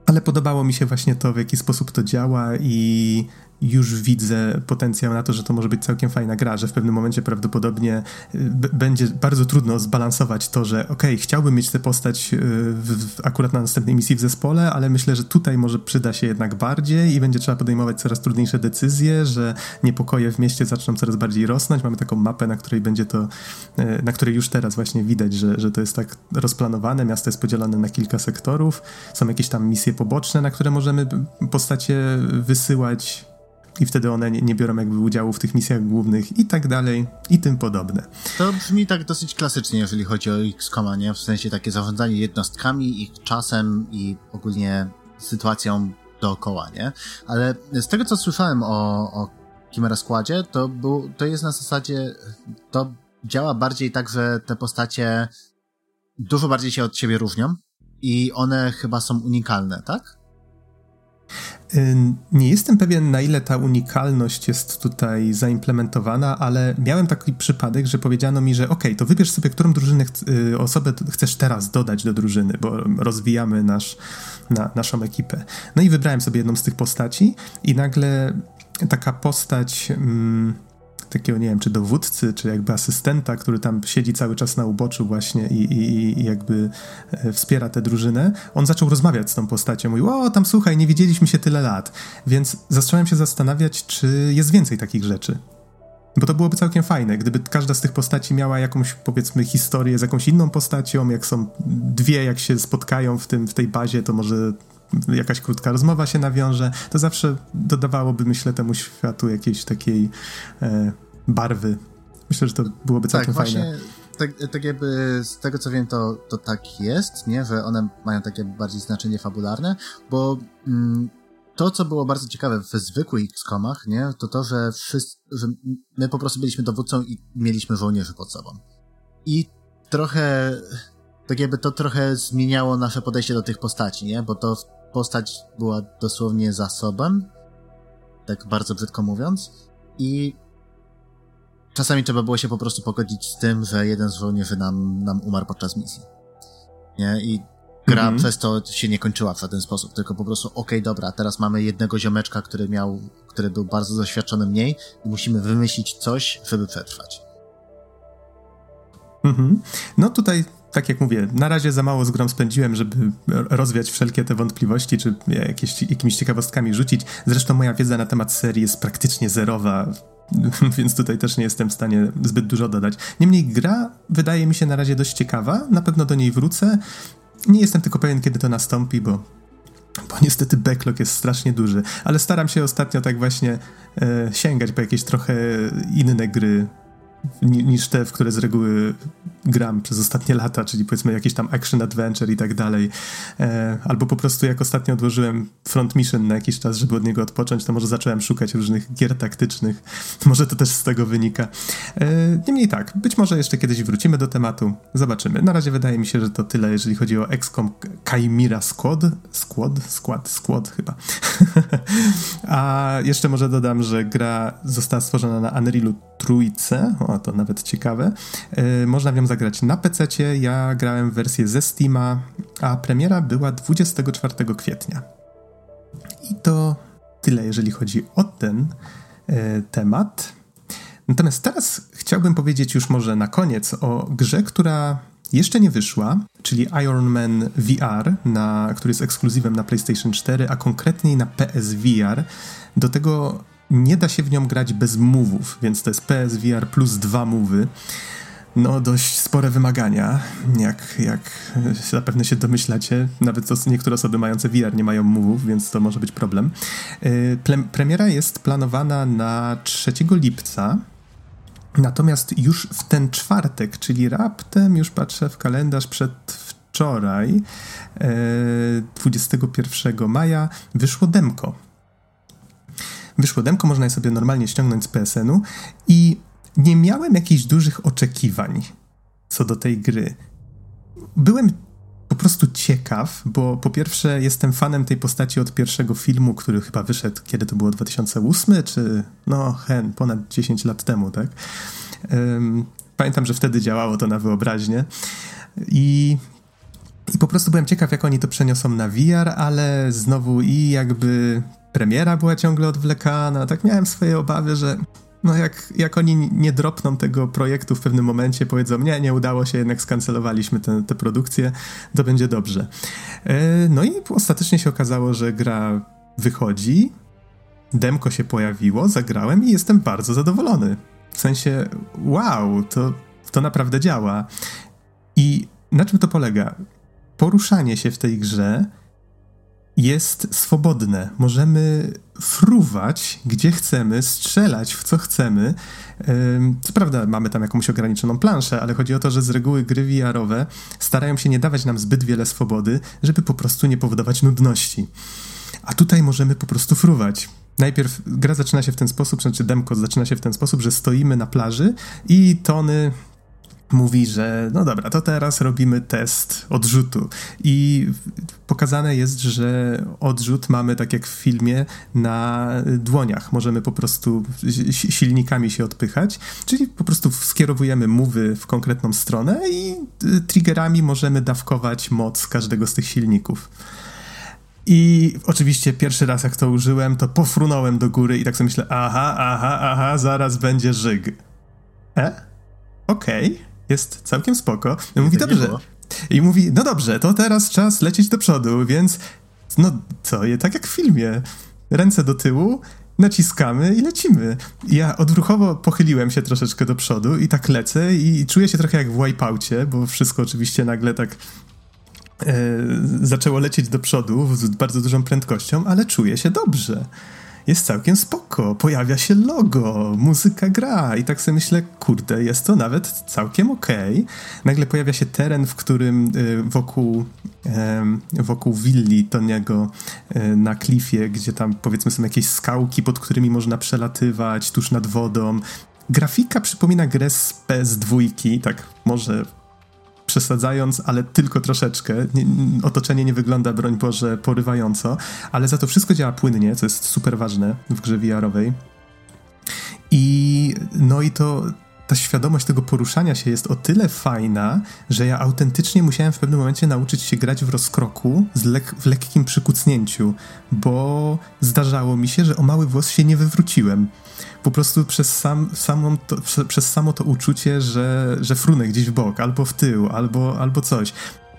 [0.06, 3.26] ale podobało mi się właśnie to, w jaki sposób to działa i
[3.62, 6.94] już widzę potencjał na to, że to może być całkiem fajna gra, że w pewnym
[6.94, 8.02] momencie prawdopodobnie
[8.34, 12.38] y, będzie bardzo trudno zbalansować to, że okay, chciałbym mieć tę postać y,
[12.74, 16.26] w, w, akurat na następnej misji w zespole, ale myślę, że tutaj może przyda się
[16.26, 21.16] jednak bardziej i będzie trzeba podejmować coraz trudniejsze decyzje, że niepokoje w mieście zaczną coraz
[21.16, 21.84] bardziej rosnąć.
[21.84, 23.28] Mamy taką mapę, na której będzie to,
[23.78, 27.40] y, na której już teraz właśnie widać, że, że to jest tak rozplanowane, miasto jest
[27.40, 28.82] podzielone na kilka sektorów,
[29.14, 31.06] są jakieś tam misje poboczne, na które możemy
[31.50, 33.29] postacie wysyłać
[33.80, 37.06] i wtedy one nie, nie, biorą jakby udziału w tych misjach głównych i tak dalej
[37.30, 38.02] i tym podobne.
[38.38, 41.14] To brzmi tak dosyć klasycznie, jeżeli chodzi o XCOMa, nie?
[41.14, 46.92] W sensie takie zarządzanie jednostkami, ich czasem i ogólnie sytuacją dookoła, nie?
[47.26, 49.30] Ale z tego, co słyszałem o, o
[49.70, 52.14] Chimera Składzie, to, był, to jest na zasadzie,
[52.70, 52.92] to
[53.24, 55.28] działa bardziej tak, że te postacie
[56.18, 57.54] dużo bardziej się od siebie różnią
[58.02, 60.19] i one chyba są unikalne, tak?
[62.32, 67.98] Nie jestem pewien, na ile ta unikalność jest tutaj zaimplementowana, ale miałem taki przypadek, że
[67.98, 72.12] powiedziano mi, że ok, to wybierz sobie, którą drużynę, y, osobę chcesz teraz dodać do
[72.12, 73.96] drużyny, bo rozwijamy nasz,
[74.50, 75.44] na, naszą ekipę.
[75.76, 78.32] No i wybrałem sobie jedną z tych postaci i nagle
[78.88, 79.90] taka postać...
[79.90, 80.54] Mm,
[81.10, 85.06] takiego, nie wiem, czy dowódcy, czy jakby asystenta, który tam siedzi cały czas na uboczu
[85.06, 86.70] właśnie i, i, i jakby
[87.12, 89.90] e, wspiera tę drużynę, on zaczął rozmawiać z tą postacią.
[89.90, 91.92] Mówił, o, tam słuchaj, nie widzieliśmy się tyle lat.
[92.26, 95.38] Więc zacząłem się zastanawiać, czy jest więcej takich rzeczy.
[96.16, 100.02] Bo to byłoby całkiem fajne, gdyby każda z tych postaci miała jakąś, powiedzmy, historię z
[100.02, 101.46] jakąś inną postacią, jak są
[101.94, 104.52] dwie, jak się spotkają w, tym, w tej bazie, to może
[105.08, 110.10] jakaś krótka rozmowa się nawiąże, to zawsze dodawałoby, myślę, temu światu jakiejś takiej
[110.62, 110.92] e,
[111.28, 111.78] barwy.
[112.30, 113.78] Myślę, że to byłoby tak, całkiem tak, fajne.
[114.18, 117.44] Tak, tak jakby z tego co wiem, to, to tak jest, nie?
[117.44, 119.76] że one mają takie bardziej znaczenie fabularne,
[120.10, 121.10] bo mm,
[121.56, 124.12] to, co było bardzo ciekawe w zwykłych XCOMach, nie?
[124.18, 125.46] to to, że, wszyscy, że
[125.96, 128.50] my po prostu byliśmy dowódcą i mieliśmy żołnierzy pod sobą.
[129.26, 129.46] I
[129.90, 130.56] trochę,
[131.26, 134.22] tak jakby to trochę zmieniało nasze podejście do tych postaci, nie?
[134.22, 134.56] Bo to
[134.92, 137.24] postać była dosłownie zasobem,
[138.26, 139.50] tak bardzo brzydko mówiąc,
[139.98, 140.36] i
[141.74, 145.20] czasami trzeba było się po prostu pogodzić z tym, że jeden z żołnierzy nam, nam
[145.20, 146.02] umarł podczas misji.
[146.98, 147.20] Nie?
[147.22, 147.42] I
[147.86, 148.18] gra mm -hmm.
[148.18, 151.38] przez to się nie kończyła w żaden sposób, tylko po prostu, okej, okay, dobra, teraz
[151.38, 156.66] mamy jednego ziomeczka, który miał, który był bardzo doświadczony mniej i musimy wymyślić coś, żeby
[156.66, 157.22] przetrwać.
[159.24, 159.62] Mhm.
[159.98, 162.96] No tutaj tak jak mówię, na razie za mało z grą spędziłem, żeby
[163.28, 167.00] rozwiać wszelkie te wątpliwości, czy jakieś, jakimiś ciekawostkami rzucić.
[167.26, 169.92] Zresztą moja wiedza na temat serii jest praktycznie zerowa,
[170.78, 172.94] więc tutaj też nie jestem w stanie zbyt dużo dodać.
[173.20, 176.78] Niemniej gra wydaje mi się na razie dość ciekawa, na pewno do niej wrócę.
[177.46, 179.40] Nie jestem tylko pewien, kiedy to nastąpi, bo
[180.08, 183.58] bo niestety backlog jest strasznie duży, ale staram się ostatnio tak właśnie
[184.02, 185.34] e, sięgać po jakieś trochę
[185.94, 186.66] inne gry
[187.42, 188.94] niż te, w które z reguły
[189.44, 192.90] gram przez ostatnie lata, czyli powiedzmy jakieś tam action adventure i tak dalej.
[193.40, 197.22] E, albo po prostu jak ostatnio odłożyłem Front Mission na jakiś czas, żeby od niego
[197.22, 199.82] odpocząć, to może zacząłem szukać różnych gier taktycznych.
[200.26, 201.48] Może to też z tego wynika.
[202.00, 202.08] E,
[202.46, 204.72] niemniej tak, być może jeszcze kiedyś wrócimy do tematu.
[204.94, 205.42] Zobaczymy.
[205.42, 207.70] Na razie wydaje mi się, że to tyle, jeżeli chodzi o XCOM
[208.10, 209.00] Chimera Squad.
[209.30, 209.72] Squad?
[209.88, 210.28] Squad?
[210.28, 210.94] Squad chyba.
[212.48, 218.12] A jeszcze może dodam, że gra została stworzona na Unrealu trójce, to nawet ciekawe.
[218.56, 220.06] Yy, można w nią zagrać na PC.
[220.36, 222.20] Ja grałem w wersję ze Steama,
[222.60, 225.02] a premiera była 24 kwietnia.
[226.30, 226.76] I to
[227.20, 228.66] tyle, jeżeli chodzi o ten
[229.28, 230.32] yy, temat.
[231.08, 234.98] Natomiast teraz chciałbym powiedzieć już może na koniec o grze, która
[235.32, 240.56] jeszcze nie wyszła, czyli Iron Man VR, na, który jest ekskluzywem na PlayStation 4, a
[240.56, 242.24] konkretniej na PSVR.
[242.76, 246.96] Do tego nie da się w nią grać bez move'ów, więc to jest PSVR plus
[246.96, 247.66] dwa move'y.
[248.56, 250.20] No, dość spore wymagania,
[250.58, 251.20] jak, jak
[251.90, 253.08] zapewne się domyślacie.
[253.20, 256.50] Nawet to niektóre osoby mające VR nie mają move'ów, więc to może być problem.
[257.06, 257.38] Y,
[257.72, 260.78] premiera jest planowana na 3 lipca,
[261.78, 267.42] natomiast już w ten czwartek, czyli raptem, już patrzę w kalendarz przedwczoraj,
[268.96, 271.69] 21 y, maja, wyszło demko
[273.20, 275.42] wyszło demko, można je sobie normalnie ściągnąć z PSN-u
[275.88, 276.20] i
[276.56, 278.62] nie miałem jakichś dużych oczekiwań
[279.28, 280.14] co do tej gry.
[281.16, 281.50] Byłem
[282.08, 286.82] po prostu ciekaw, bo po pierwsze jestem fanem tej postaci od pierwszego filmu, który chyba
[286.82, 291.28] wyszedł, kiedy to było 2008, czy no hen, ponad 10 lat temu, tak?
[292.12, 292.64] Um,
[292.96, 294.84] pamiętam, że wtedy działało to na wyobraźnię
[295.68, 296.16] i
[297.14, 301.42] i po prostu byłem ciekaw, jak oni to przeniosą na VR, ale znowu i jakby
[301.72, 304.76] premiera była ciągle odwlekana, tak miałem swoje obawy, że
[305.24, 309.44] no jak, jak oni nie dropną tego projektu w pewnym momencie, powiedzą, nie, nie udało
[309.44, 311.52] się, jednak skancelowaliśmy tę produkcję,
[311.96, 312.66] to będzie dobrze.
[313.24, 315.80] E, no i ostatecznie się okazało, że gra
[316.18, 316.92] wychodzi,
[317.72, 320.76] demko się pojawiło, zagrałem i jestem bardzo zadowolony.
[321.12, 321.64] W sensie,
[322.04, 322.92] wow, to,
[323.30, 324.24] to naprawdę działa.
[325.16, 326.54] I na czym to polega?
[327.16, 328.64] Poruszanie się w tej grze
[329.76, 331.10] jest swobodne.
[331.18, 335.54] Możemy fruwać gdzie chcemy, strzelać w co chcemy.
[336.60, 339.84] Co prawda mamy tam jakąś ograniczoną planszę, ale chodzi o to, że z reguły gry
[339.84, 340.46] VR-owe
[340.78, 344.86] starają się nie dawać nam zbyt wiele swobody, żeby po prostu nie powodować nudności.
[345.62, 347.28] A tutaj możemy po prostu fruwać.
[347.58, 350.70] Najpierw gra zaczyna się w ten sposób, znaczy demko zaczyna się w ten sposób, że
[350.70, 351.74] stoimy na plaży
[352.08, 352.92] i Tony
[353.72, 357.08] mówi, że no dobra, to teraz robimy test odrzutu.
[357.44, 357.86] I
[358.46, 363.32] pokazane jest, że odrzut mamy tak jak w filmie na dłoniach.
[363.32, 364.22] Możemy po prostu
[364.72, 371.20] silnikami się odpychać, czyli po prostu skierowujemy mówy w konkretną stronę i y, triggerami możemy
[371.20, 373.50] dawkować moc każdego z tych silników.
[374.66, 378.66] I oczywiście pierwszy raz jak to użyłem, to pofrunąłem do góry i tak sobie myślę,
[378.68, 381.14] aha, aha, aha, zaraz będzie żyg.
[381.96, 382.22] E?
[382.86, 383.49] Okej, okay.
[383.70, 384.76] Jest całkiem spoko.
[384.96, 385.48] I mówi, dobrze.
[386.10, 388.98] I mówi, no dobrze, to teraz czas lecieć do przodu, więc
[389.58, 391.22] no co, je tak jak w filmie.
[391.70, 392.60] Ręce do tyłu,
[392.98, 394.36] naciskamy i lecimy.
[394.68, 398.92] Ja odruchowo pochyliłem się troszeczkę do przodu i tak lecę i czuję się trochę jak
[398.92, 401.16] w Wipeoutie, bo wszystko oczywiście nagle tak
[402.26, 402.34] e,
[403.02, 406.84] zaczęło lecieć do przodu z bardzo dużą prędkością, ale czuję się dobrze.
[407.46, 412.56] Jest całkiem spoko, pojawia się logo, muzyka gra i tak sobie myślę, kurde, jest to
[412.56, 413.92] nawet całkiem okej.
[413.92, 414.04] Okay.
[414.44, 417.04] Nagle pojawia się teren, w którym y, wokół,
[418.12, 419.70] wokół willi Toniego
[420.16, 424.86] y, na klifie, gdzie tam powiedzmy są jakieś skałki, pod którymi można przelatywać, tuż nad
[424.86, 425.40] wodą.
[425.90, 429.24] Grafika przypomina grę z PS2, tak może
[430.10, 431.94] przesadzając, ale tylko troszeczkę.
[432.14, 432.26] Nie,
[432.62, 434.96] otoczenie nie wygląda, broń Boże, porywająco,
[435.32, 438.52] ale za to wszystko działa płynnie, co jest super ważne w grze VR-owej.
[439.90, 441.44] I no i to
[441.90, 446.38] ta świadomość tego poruszania się jest o tyle fajna, że ja autentycznie musiałem w pewnym
[446.38, 450.14] momencie nauczyć się grać w rozkroku lek w lekkim przykucnięciu,
[450.52, 453.88] bo zdarzało mi się, że o mały włos się nie wywróciłem
[454.42, 456.16] po prostu przez, sam, samą to,
[456.48, 460.60] przez samo to uczucie, że, że frunę gdzieś w bok, albo w tył, albo, albo
[460.60, 460.92] coś.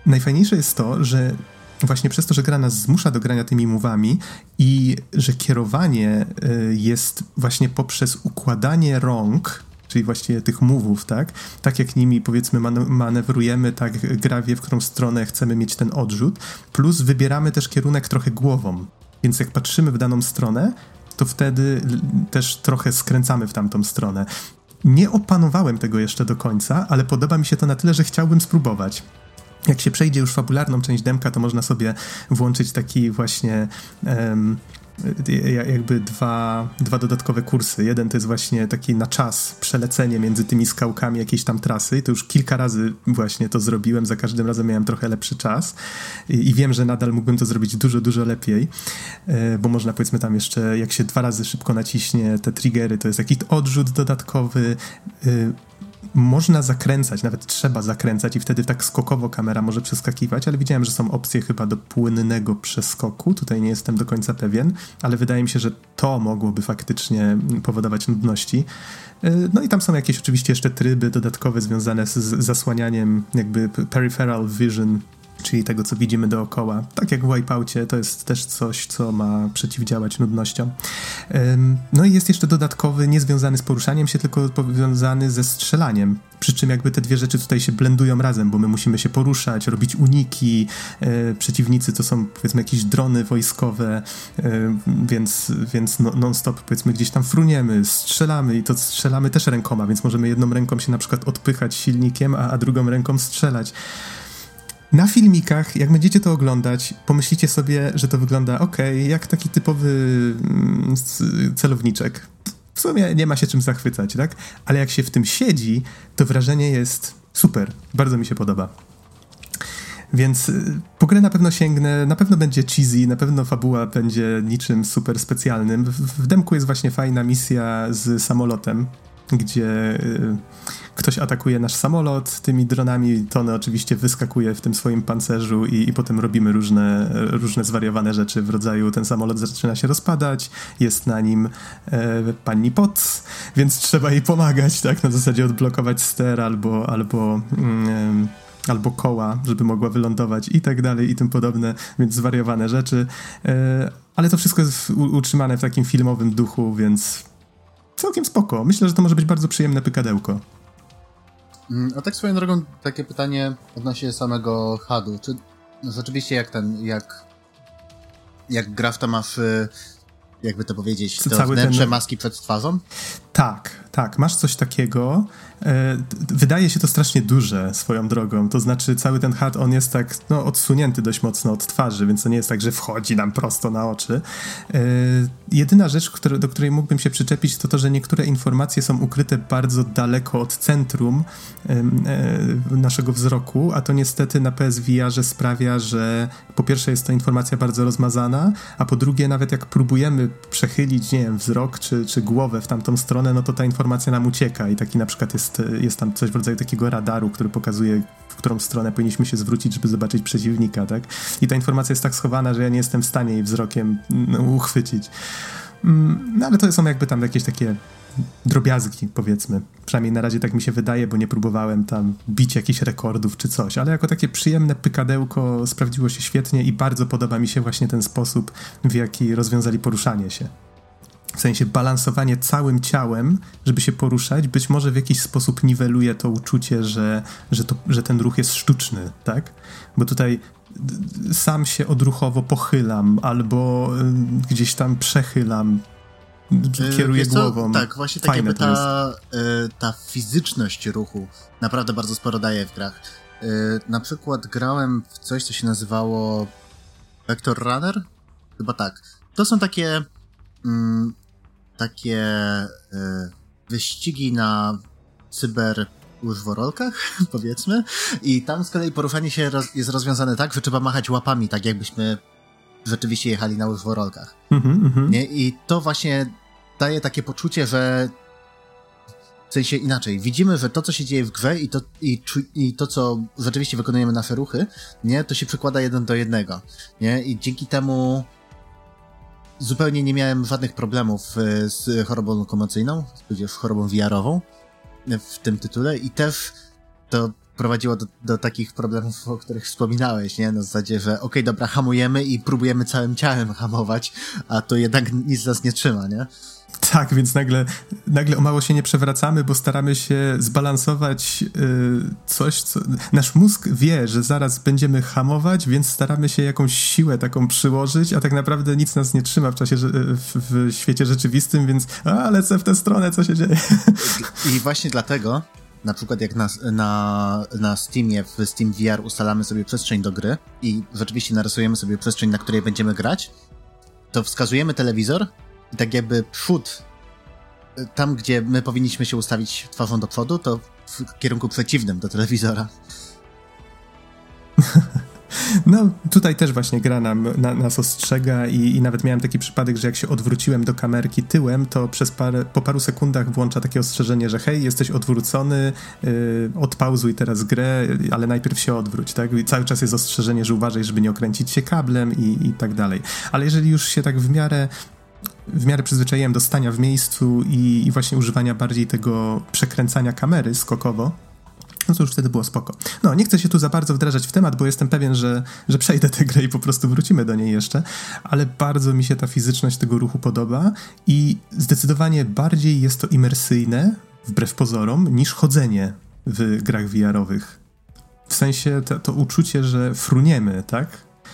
[0.05, 1.35] Najfajniejsze jest to, że
[1.81, 4.19] właśnie przez to, że gra nas zmusza do grania tymi mówami
[4.57, 11.31] i że kierowanie y, jest właśnie poprzez układanie rąk, czyli właściwie tych mówów, tak?
[11.61, 16.39] Tak jak nimi powiedzmy manewrujemy, tak gra wie, w którą stronę chcemy mieć ten odrzut,
[16.73, 18.85] plus wybieramy też kierunek trochę głową.
[19.23, 20.73] Więc jak patrzymy w daną stronę,
[21.17, 21.81] to wtedy
[22.31, 24.25] też trochę skręcamy w tamtą stronę.
[24.83, 28.41] Nie opanowałem tego jeszcze do końca, ale podoba mi się to na tyle, że chciałbym
[28.41, 29.03] spróbować.
[29.67, 31.93] Jak się przejdzie już fabularną część demka, to można sobie
[32.29, 33.67] włączyć taki właśnie
[34.05, 34.57] um,
[35.67, 37.83] jakby dwa, dwa dodatkowe kursy.
[37.83, 42.01] Jeden to jest właśnie taki na czas przelecenie między tymi skałkami jakiejś tam trasy.
[42.01, 45.75] To już kilka razy właśnie to zrobiłem, za każdym razem miałem trochę lepszy czas
[46.29, 48.67] i, i wiem, że nadal mógłbym to zrobić dużo, dużo lepiej,
[49.59, 53.19] bo można powiedzmy tam jeszcze, jak się dwa razy szybko naciśnie te triggery, to jest
[53.19, 54.75] jakiś odrzut dodatkowy,
[56.13, 60.91] można zakręcać, nawet trzeba zakręcać i wtedy tak skokowo kamera może przeskakiwać, ale widziałem, że
[60.91, 63.33] są opcje chyba do płynnego przeskoku.
[63.33, 68.07] Tutaj nie jestem do końca pewien, ale wydaje mi się, że to mogłoby faktycznie powodować
[68.07, 68.65] nudności.
[69.23, 72.13] E, no i tam są jakieś oczywiście jeszcze tryby dodatkowe związane z
[72.45, 74.99] zasłanianiem jakby peripheral vision
[75.41, 76.83] czyli tego, co widzimy dookoła.
[76.95, 80.71] Tak jak w Wipeoutie, to jest też coś, co ma przeciwdziałać nudnościom.
[81.93, 86.19] No i jest jeszcze dodatkowy, niezwiązany z poruszaniem się, tylko powiązany ze strzelaniem.
[86.39, 89.67] Przy czym jakby te dwie rzeczy tutaj się blendują razem, bo my musimy się poruszać,
[89.67, 90.67] robić uniki.
[90.99, 94.01] E, przeciwnicy to są powiedzmy jakieś drony wojskowe,
[94.39, 99.87] e, więc, więc no, non-stop powiedzmy gdzieś tam fruniemy, strzelamy i to strzelamy też rękoma,
[99.87, 103.73] więc możemy jedną ręką się na przykład odpychać silnikiem, a, a drugą ręką strzelać.
[104.93, 108.77] Na filmikach, jak będziecie to oglądać, pomyślicie sobie, że to wygląda ok,
[109.07, 109.89] jak taki typowy
[110.49, 110.95] mm,
[111.55, 112.27] celowniczek.
[112.73, 114.35] W sumie nie ma się czym zachwycać, tak?
[114.65, 115.81] Ale jak się w tym siedzi,
[116.15, 117.71] to wrażenie jest super.
[117.93, 118.69] Bardzo mi się podoba.
[120.13, 124.41] Więc y, po grę na pewno sięgnę, na pewno będzie cheesy, na pewno fabuła będzie
[124.43, 125.83] niczym super specjalnym.
[125.83, 128.87] W, w demku jest właśnie fajna misja z samolotem,
[129.31, 130.37] gdzie y,
[130.95, 135.93] ktoś atakuje nasz samolot tymi dronami, Tony oczywiście wyskakuje w tym swoim pancerzu i, i
[135.93, 141.21] potem robimy różne, różne zwariowane rzeczy w rodzaju ten samolot zaczyna się rozpadać, jest na
[141.21, 141.49] nim
[141.91, 143.23] e, pani Potts,
[143.55, 148.27] więc trzeba jej pomagać, tak, na zasadzie odblokować ster albo, albo mm,
[148.67, 153.07] albo koła, żeby mogła wylądować i tak dalej i tym podobne, więc zwariowane rzeczy.
[153.45, 157.30] E, ale to wszystko jest utrzymane w takim filmowym duchu, więc
[158.01, 158.63] całkiem spoko.
[158.63, 160.39] Myślę, że to może być bardzo przyjemne pykadełko.
[161.71, 165.19] Mm, a tak swoją drogą, takie pytanie odnośnie samego HUD-u.
[165.19, 165.35] Czy
[165.83, 167.25] no, rzeczywiście jak ten, jak
[168.49, 169.37] jak gra w to ma w,
[170.43, 171.89] jakby to powiedzieć, to wnętrze ten...
[171.89, 172.79] maski przed twarzą?
[173.33, 175.25] Tak, tak, masz coś takiego.
[175.65, 175.97] E,
[176.29, 180.15] wydaje się to strasznie duże swoją drogą, to znaczy cały ten HUD, on jest tak
[180.29, 183.71] no, odsunięty dość mocno od twarzy, więc to nie jest tak, że wchodzi nam prosto
[183.71, 184.21] na oczy.
[184.73, 184.79] E,
[185.51, 189.83] jedyna rzecz, do której mógłbym się przyczepić, to to, że niektóre informacje są ukryte bardzo
[189.83, 191.23] daleko od centrum
[191.69, 191.83] e,
[192.71, 197.83] naszego wzroku, a to niestety na PSVR sprawia, że po pierwsze jest to informacja bardzo
[197.83, 202.67] rozmazana, a po drugie nawet jak próbujemy przechylić, nie wiem, wzrok czy, czy głowę w
[202.67, 206.13] tamtą stronę, no to ta informacja nam ucieka i taki na przykład jest, jest tam
[206.13, 210.23] coś w rodzaju takiego radaru, który pokazuje, w którą stronę powinniśmy się zwrócić, żeby zobaczyć
[210.23, 211.03] przeciwnika, tak?
[211.41, 214.39] I ta informacja jest tak schowana, że ja nie jestem w stanie jej wzrokiem no,
[214.39, 215.09] uchwycić.
[215.83, 217.75] Mm, no ale to są jakby tam jakieś takie
[218.45, 219.61] drobiazgi, powiedzmy.
[219.85, 223.49] Przynajmniej na razie tak mi się wydaje, bo nie próbowałem tam bić jakichś rekordów czy
[223.49, 227.87] coś, ale jako takie przyjemne pykadełko sprawdziło się świetnie i bardzo podoba mi się właśnie
[227.87, 228.51] ten sposób,
[228.83, 230.47] w jaki rozwiązali poruszanie się.
[231.35, 236.29] W sensie balansowanie całym ciałem, żeby się poruszać, być może w jakiś sposób niweluje to
[236.29, 239.53] uczucie, że, że, to, że ten ruch jest sztuczny, tak?
[239.97, 240.39] Bo tutaj
[241.33, 244.03] sam się odruchowo pochylam albo y,
[244.49, 245.79] gdzieś tam przechylam,
[246.51, 247.71] y, kieruję głową.
[247.71, 251.27] Tak, właśnie tak jakby ta, y, ta fizyczność ruchu
[251.61, 253.01] naprawdę bardzo sporo daje w grach.
[253.89, 256.47] Na przykład grałem w coś, co się nazywało
[257.27, 258.01] Vector Runner?
[258.57, 259.01] Chyba tak.
[259.35, 260.03] To są takie
[260.65, 261.13] mm,
[261.81, 262.17] takie
[262.93, 262.97] y,
[263.69, 264.79] wyścigi na
[265.29, 265.85] cyber
[266.23, 266.93] łyżworolkach,
[267.31, 267.83] powiedzmy.
[268.21, 271.65] I tam z kolei poruszanie się roz, jest rozwiązane tak, że trzeba machać łapami, tak
[271.65, 272.17] jakbyśmy
[272.85, 274.35] rzeczywiście jechali na łyżworolkach.
[274.51, 275.25] Mm -hmm, Nie?
[275.25, 276.25] I to właśnie
[276.79, 278.09] daje takie poczucie, że
[279.49, 280.19] w sensie inaczej.
[280.19, 282.21] Widzimy, że to, co się dzieje w grze i to, i,
[282.55, 284.65] i to co rzeczywiście wykonujemy nasze ruchy,
[285.03, 286.61] nie, to się przekłada jeden do jednego.
[287.01, 287.23] Nie?
[287.23, 288.23] I dzięki temu
[289.61, 294.41] zupełnie nie miałem żadnych problemów e, z chorobą lokomocyjną, tudzież chorobą wiarową
[295.07, 296.53] w tym tytule i też
[297.09, 300.51] to prowadziło do, do takich problemów, o których wspominałeś, nie?
[300.51, 304.13] Na zasadzie, że okej, okay, dobra, hamujemy i próbujemy całym ciałem hamować,
[304.47, 306.25] a to jednak nic nas nie trzyma, nie?
[306.91, 307.65] Tak, więc nagle,
[308.07, 311.49] nagle o mało się nie przewracamy, bo staramy się zbalansować yy,
[312.25, 312.79] coś, co...
[313.13, 318.19] Nasz mózg wie, że zaraz będziemy hamować, więc staramy się jakąś siłę taką przyłożyć, a
[318.19, 322.59] tak naprawdę nic nas nie trzyma w czasie, w, w świecie rzeczywistym, więc a, lecę
[322.59, 323.57] w tę stronę, co się dzieje.
[324.55, 325.41] I właśnie dlatego
[325.85, 330.37] na przykład jak na, na, na Steamie, w Steam VR ustalamy sobie przestrzeń do gry
[330.61, 333.31] i rzeczywiście narysujemy sobie przestrzeń, na której będziemy grać,
[334.11, 335.27] to wskazujemy telewizor
[335.73, 336.83] i tak jakby przód,
[337.95, 342.67] tam gdzie my powinniśmy się ustawić twarzą do przodu, to w kierunku przeciwnym do telewizora.
[345.65, 349.77] No, tutaj też właśnie gra nam, na, nas ostrzega i, i, nawet miałem taki przypadek,
[349.77, 353.79] że jak się odwróciłem do kamerki tyłem, to przez parę, po paru sekundach włącza takie
[353.79, 359.33] ostrzeżenie, że hej, jesteś odwrócony, yy, odpauzuj teraz grę, ale najpierw się odwróć, tak?
[359.33, 362.73] I cały czas jest ostrzeżenie, że uważaj, żeby nie okręcić się kablem i, i tak
[362.73, 363.01] dalej.
[363.31, 364.67] Ale jeżeli już się tak w miarę
[365.47, 370.55] w miarę przyzwyczaiłem do stania w miejscu i, i, właśnie używania bardziej tego przekręcania kamery
[370.55, 371.11] skokowo,
[371.89, 372.73] no to już wtedy było spoko.
[373.03, 375.77] No, nie chcę się tu za bardzo wdrażać w temat, bo jestem pewien, że, że
[375.77, 377.83] przejdę tę grę i po prostu wrócimy do niej jeszcze,
[378.23, 380.71] ale bardzo mi się ta fizyczność tego ruchu podoba
[381.07, 383.95] i zdecydowanie bardziej jest to imersyjne,
[384.27, 385.93] wbrew pozorom, niż chodzenie
[386.25, 387.59] w grach VR-owych.
[388.27, 390.87] W sensie to, to uczucie, że fruniemy, tak?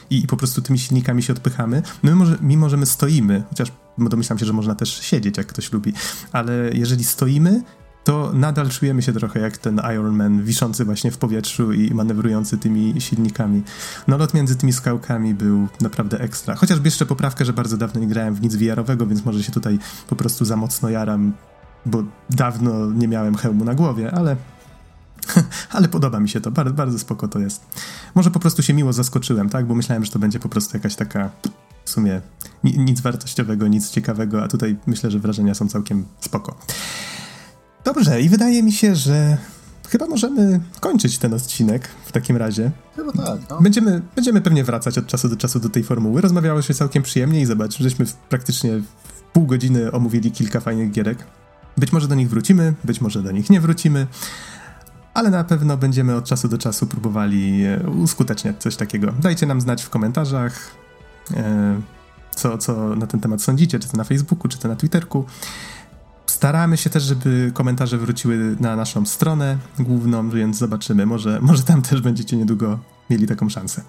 [0.10, 1.82] I, i, po prostu tymi silnikami się odpychamy.
[2.04, 5.72] My może, mimo, że my stoimy, chociaż domyślam się, że można też siedzieć, jak ktoś
[5.72, 5.94] lubi,
[6.32, 7.64] ale jeżeli stoimy,
[8.08, 12.58] to nadal czujemy się trochę jak ten Iron Man wiszący właśnie w powietrzu i manewrujący
[12.58, 13.64] tymi silnikami.
[14.08, 16.56] No lot między tymi skałkami był naprawdę ekstra.
[16.56, 19.80] Chociażby jeszcze poprawkę, że bardzo dawno nie grałem w nic VR-owego, więc może się tutaj
[20.10, 21.34] po prostu za mocno jaram,
[21.86, 24.36] bo dawno nie miałem hełmu na głowie, ale
[25.76, 27.66] ale podoba mi się to, bardzo, bardzo spoko to jest.
[28.16, 30.96] Może po prostu się miło zaskoczyłem, tak, bo myślałem, że to będzie po prostu jakaś
[30.96, 31.30] taka
[31.88, 32.22] w sumie
[32.64, 36.58] nic wartościowego, nic ciekawego, a tutaj myślę, że wrażenia są całkiem spoko.
[37.86, 39.38] Dobrze, i wydaje mi się, że
[39.90, 42.72] chyba możemy kończyć ten odcinek w takim razie.
[42.96, 43.62] Chyba tak, no.
[43.62, 46.22] Będziemy, będziemy pewnie wracać od czasu do czasu do tej formuły.
[46.22, 50.92] Rozmawiało się całkiem przyjemnie i zobacz, żeśmy w praktycznie w pół godziny omówili kilka fajnych
[50.92, 51.18] gierek.
[51.78, 54.08] Być może do nich wrócimy, być może do nich nie wrócimy,
[55.14, 59.14] ale na pewno będziemy od czasu do czasu próbowali e, uskuteczniać coś takiego.
[59.22, 60.72] Dajcie nam znać w komentarzach,
[62.36, 65.26] co, co na ten temat sądzicie, czy to na Facebooku, czy to na Twitterku.
[66.26, 71.06] Staramy się też, żeby komentarze wróciły na naszą stronę główną, więc zobaczymy.
[71.06, 73.82] Może, może tam też będziecie niedługo mieli taką szansę.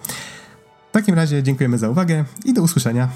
[0.89, 3.09] W takim razie dziękujemy za uwagę i do usłyszenia.